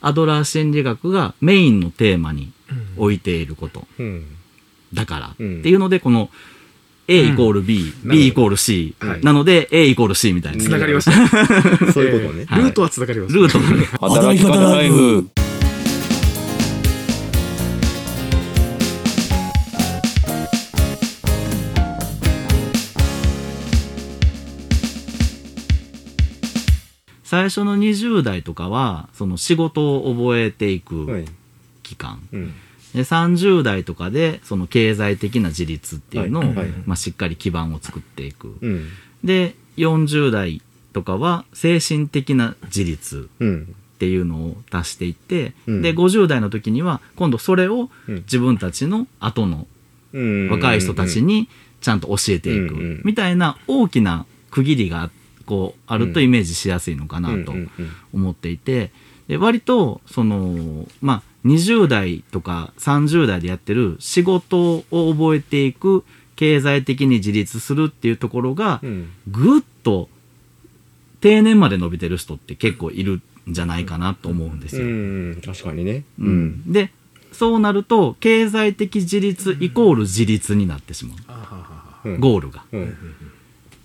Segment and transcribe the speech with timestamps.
[0.00, 2.52] アドラー心理学がメインのテーマに
[2.96, 3.86] 置いていること。
[3.98, 4.26] うん。
[4.94, 6.30] だから、うんっていうのでこの
[7.08, 8.10] A イコール B、うん。
[8.10, 9.20] B イコール C、はい。
[9.22, 11.12] なので A イコール C みたいな、つながりました。
[11.92, 12.44] そういうことね。
[12.46, 12.62] はい。
[12.62, 13.38] ルートはつながりました。
[13.40, 13.52] ルー
[13.98, 15.28] ト働き方ライフ
[27.28, 31.26] 最初の20代とかはその仕事を覚えていくはい。
[31.82, 32.54] 期間、うん。
[32.94, 38.88] で30代とかでその経済的な自立っていうのを、はいはいまあ、しっかり基盤を作っていく、うん。
[39.22, 40.62] で40代
[40.94, 43.76] とかは精神的な自立うん。
[43.96, 49.66] っていうのを足していって、うんで50代の時には今度それをうん自分たちの後の
[50.14, 50.48] うん。
[50.48, 51.50] 若い人たちに
[51.82, 55.12] ちゃんと教えていくみたいな大きな区切りがこ
[55.48, 57.54] うあるとイメージしやすいのかなと
[58.12, 58.90] 思っていて
[59.28, 66.04] で割とそのまあ20代とか30代でやってる仕事を覚えていく
[66.36, 69.10] 経済的に自立するっていうところがうん。
[69.28, 70.08] ぐっと
[71.20, 74.86] 定年まで伸びてる人って結構いるんじゃないかなと思うんですうよ。
[74.86, 75.40] ん。
[75.44, 76.04] 確かにね。
[76.20, 76.72] うん。
[76.72, 76.92] で
[77.32, 81.14] そうなると経済的自立イコール自立になってしま
[82.04, 82.64] うゴールが。
[82.72, 82.96] うん。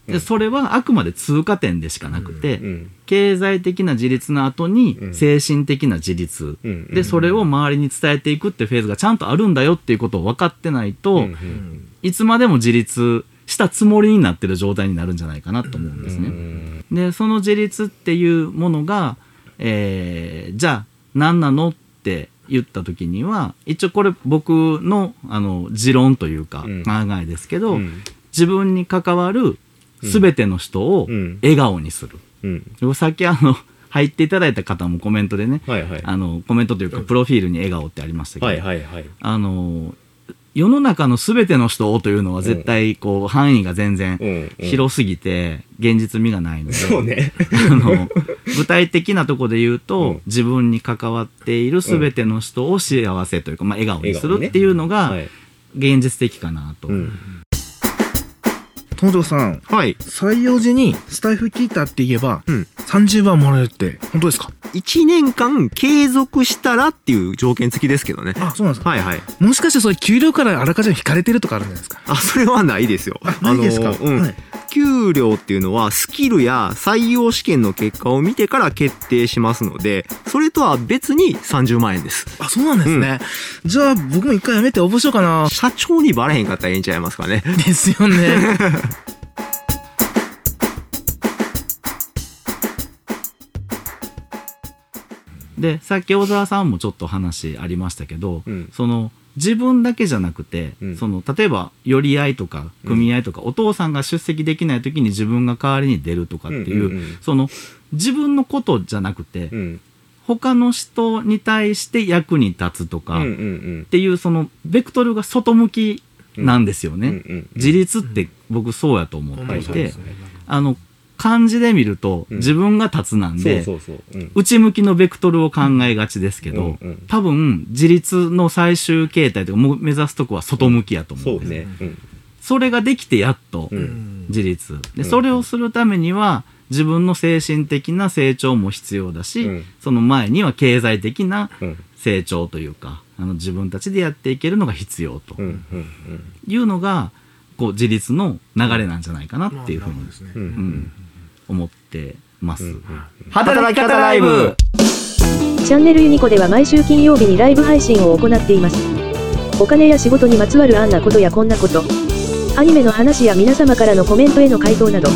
[0.07, 2.91] でそれはあくまで通過点でしかなくて、うん。
[3.05, 6.87] 経済的な自立の後にうん精神的な自立、うん。
[6.87, 16.27] でそれを周りに伝えていくってフェーズがちゃんとあるんだよっていうことを分かってないと、うんいつまでも自立したつもりになってる状態になるんじゃないかなと思うんですうね。
[16.27, 16.85] ん。
[16.91, 19.15] でその自立っていうものが、
[19.57, 28.01] えーじゃあ何なのって言った時には一応これ僕のあの持論というかうん考えですけど、うん
[28.33, 29.59] 自分に関わる
[30.03, 32.19] 全ての人をうん笑顔にする。
[32.43, 32.47] う
[32.91, 32.95] ん。
[32.95, 33.55] さっきあの
[33.89, 36.01] 入っていただいた方もコメントでね、はいはい。
[36.03, 39.05] あのコメントというかプロフィールに笑顔ってありましたけど、はいはいはい。
[39.21, 39.95] あの
[40.55, 46.71] 世の中の全ての人をというのは絶対こう範囲が全然広すぎて現実味がないの
[47.05, 47.31] で。
[47.71, 48.09] あの
[48.55, 55.29] 具体的なところで言うと、うん自分に関わっている全ての人を幸せというか、まあ、笑顔にするっていうのがはい。
[55.75, 56.87] 現実的かなと。
[56.87, 57.11] うん。
[59.11, 68.89] 東條さん、はい採用時にスタイフ聞いたって言えば、うん30万もらえるって、本当ですか？1年間継続したらっていう条件付きですけどねあ、そうなんですか。
[68.91, 72.01] はいはいもしかしてそれ給料からあらかじめ引かれてるとかあるんじゃないですか？
[72.07, 73.91] あそれはないですよあ、ないですか？
[73.99, 74.35] うんはい。
[74.73, 83.19] 給料っていうのはスキルや採用試験の結果を見てから決定しますのでそれとは別に30万円ですあ、そうなんですね。
[83.65, 85.47] じゃあ、僕も一回やめて応募しようかな。
[85.49, 88.57] 社長にバレへんかったらええんちゃいますかね ですよね。
[95.57, 100.97] でさっき小沢さんもちょっと話ありましたけど、うんその自分だけじゃなくて、うん。
[100.97, 107.17] その例えば寄り合いとか組合とか、お父さんが出席できない時に自分が代わりに出るとかっていう,、うんうんうん。
[107.21, 107.49] その
[107.91, 109.79] 自分のことじゃなくて、うん。
[110.27, 113.85] 他の人に対して役に立つとか、うんうっん。
[113.89, 116.03] ていうそのベクトルが外向き
[116.37, 117.07] なんですよね。
[117.07, 119.93] うんうんうん自立って僕そうやと思っていて、
[120.47, 120.77] あの
[121.23, 122.37] 漢字で見るとうん。
[122.39, 123.65] 自分が立つなんで。
[124.35, 126.97] 内向きのベクトルを考えがちですけど、うんうん。
[127.07, 131.85] 多分自立の最終形態というか目指すとこは外向きやと思うんです、
[132.41, 134.25] それができてやっとうん。
[134.27, 135.09] 自立、でうん。
[135.09, 139.63] それをするためには自分の精神的な成長も必要だし、うん。
[139.79, 141.77] その前には経済的なうん。
[141.95, 145.37] 成長というかあの自分たちでやっていけるのが必要と。
[146.47, 147.11] いうのが
[147.55, 150.05] こう自立の流れなんじゃないかなっていうふうに。
[150.05, 150.31] ですね。
[150.35, 150.91] うん。
[151.53, 152.65] 思ってます。
[152.65, 152.83] うん
[153.31, 154.55] 働き方ライブ
[155.65, 158.75] チャンネルユニコでは毎週金曜日にライブ配信を行っています。
[159.61, 161.83] お金や仕事にまつわるあんなことやこんなこと、
[162.57, 165.09] アニメの話や皆様からのコメントへの回答など、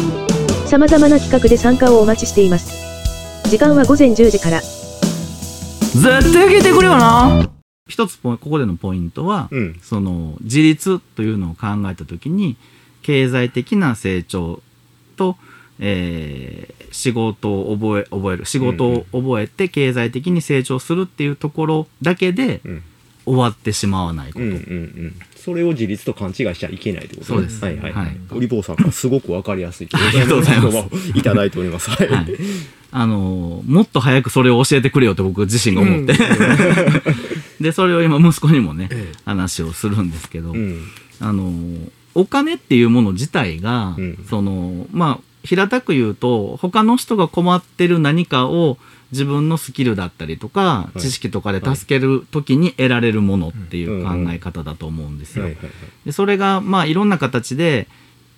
[0.68, 3.50] 様々な企画で参加をお待ちしています。
[3.50, 4.62] 時間は午前10時から。
[4.62, 7.50] 絶対聞いてくれよな
[7.88, 9.80] 一つここでのポイントは、うん。
[9.82, 12.56] その自立というのを考えた時に
[13.02, 14.62] 経済的な成長
[15.18, 15.36] と、
[15.80, 22.84] えー仕事を覚え覚える仕事を覚えて経済的に成長するっていうところだけでうん。
[23.26, 24.52] 終わってしまわないこと、うん。
[24.52, 24.56] うん。
[24.56, 24.58] う
[25.08, 25.16] ん。
[25.36, 27.92] それを自立と勘違いしちゃいけないってことねそうですはいはい。
[27.92, 29.90] はいオリボーさんからすごくわかりやすい。
[29.94, 30.80] ありがとうございます
[31.14, 31.90] いただいております。
[31.90, 32.08] はい。
[32.08, 32.26] はい
[32.90, 36.14] あのーもっと早くそれを教えてくれよって僕自身が思って、
[37.60, 40.84] でそれを今息子にもね、ええ話をするんですけど、うん。
[41.20, 41.52] あの
[42.16, 48.78] お金っていうもの自体が、うんそのまあ平たく言うと他の人が困ってる何かを
[49.12, 51.00] 自分のスキルだったりとか、い。
[51.00, 55.48] 知識とかで助ける時に得られるものっていう考え方だと思うんですよ。
[56.06, 57.88] でそれがまあいろんな形で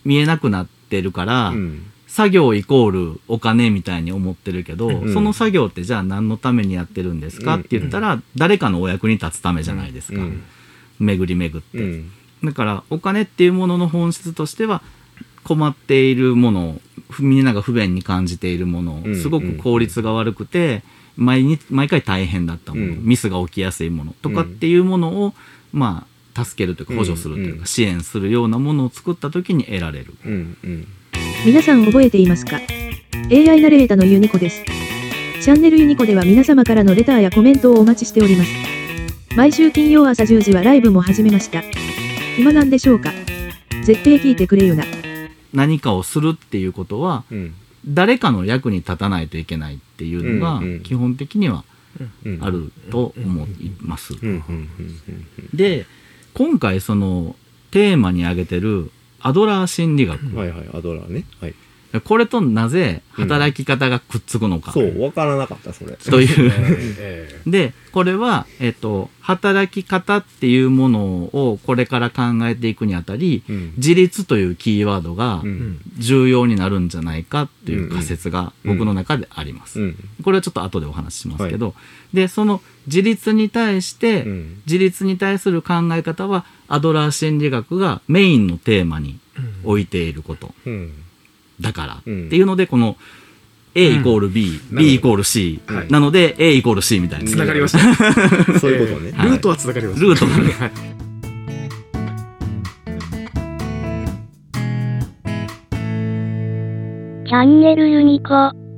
[0.05, 1.91] 見えなくなってるから、うん。
[2.09, 7.59] 作業イコールお金みたいに思ってるけど、うんその作業ってじゃあ何のためにやってるんですか、うん。
[7.61, 10.43] って言ったら誰かのお役に立つためじゃないですか、うん。
[10.97, 12.11] 巡り巡って、うん。
[12.43, 14.81] だからお金っていうものの本質としては
[15.43, 16.88] 困っているものふ
[17.19, 20.83] みんなが不便に感じているものうんすごく効率が悪くて
[21.17, 25.33] 毎日毎回大変だったもの、うんミスが起きやすいものとかっていうものを、
[25.73, 30.13] まあ助けるというか補助するというか、うん支援するようなものを作った時に得られる。
[30.25, 30.87] うんうん
[31.45, 32.59] 皆さん覚えていますか
[33.31, 34.63] ?AI ナレータのユニコです。
[35.41, 38.51] チャンネルユニコでは皆様からのレターやコメントをお待ちしております。
[39.35, 41.61] 毎週金曜朝10時はライブも始めました。
[42.35, 43.11] 暇なんでしょうか？
[43.83, 44.83] 絶対聞いてくれよな。
[45.53, 47.53] 何かをするっていうことはうん。
[47.87, 51.63] 誰かの役に立たないといけないっていうのが基本的には
[52.25, 54.13] うんあると思います。
[55.53, 55.85] で
[56.33, 57.35] 今回その
[57.71, 58.91] テーマに挙げてる
[59.21, 60.21] アドラー心理学。
[60.21, 61.23] うんはいはいアドラーね。
[61.39, 61.55] はい
[62.03, 64.71] これとなぜ働き方がくっつくのか。
[64.71, 65.93] そうわからなかったそれ。
[65.93, 66.51] という。
[66.99, 73.73] え でこれは、えっと、働き方っていうものをこれから考えていくにあたりうん。
[73.77, 75.79] 自立というキーワードがうん。
[75.97, 78.77] 重要になるんじゃないかっていう仮説がうん。
[78.77, 79.81] 僕の中であります。
[79.81, 79.95] うん。
[80.21, 81.73] これはちょっと後でお話ししますけど、
[82.13, 84.61] でその自立に対して、うん。
[84.67, 89.17] 自立に対する考え方はアドラー心理学がメインのテーマに
[89.63, 90.53] 置いていること。
[90.67, 90.91] うん
[91.61, 92.25] だから、うん。
[92.27, 92.97] っていうのでこの
[93.75, 95.87] A イコール B、うん B イコール C、はい。
[95.91, 97.79] なので A イコール C みたいな、つながりました。
[98.59, 99.11] そういうことね。
[99.13, 100.05] えールートはつながりました。
[100.05, 100.43] ルートがね。
[100.51, 100.71] はい。
[107.27, 108.68] チャンネルユニコ。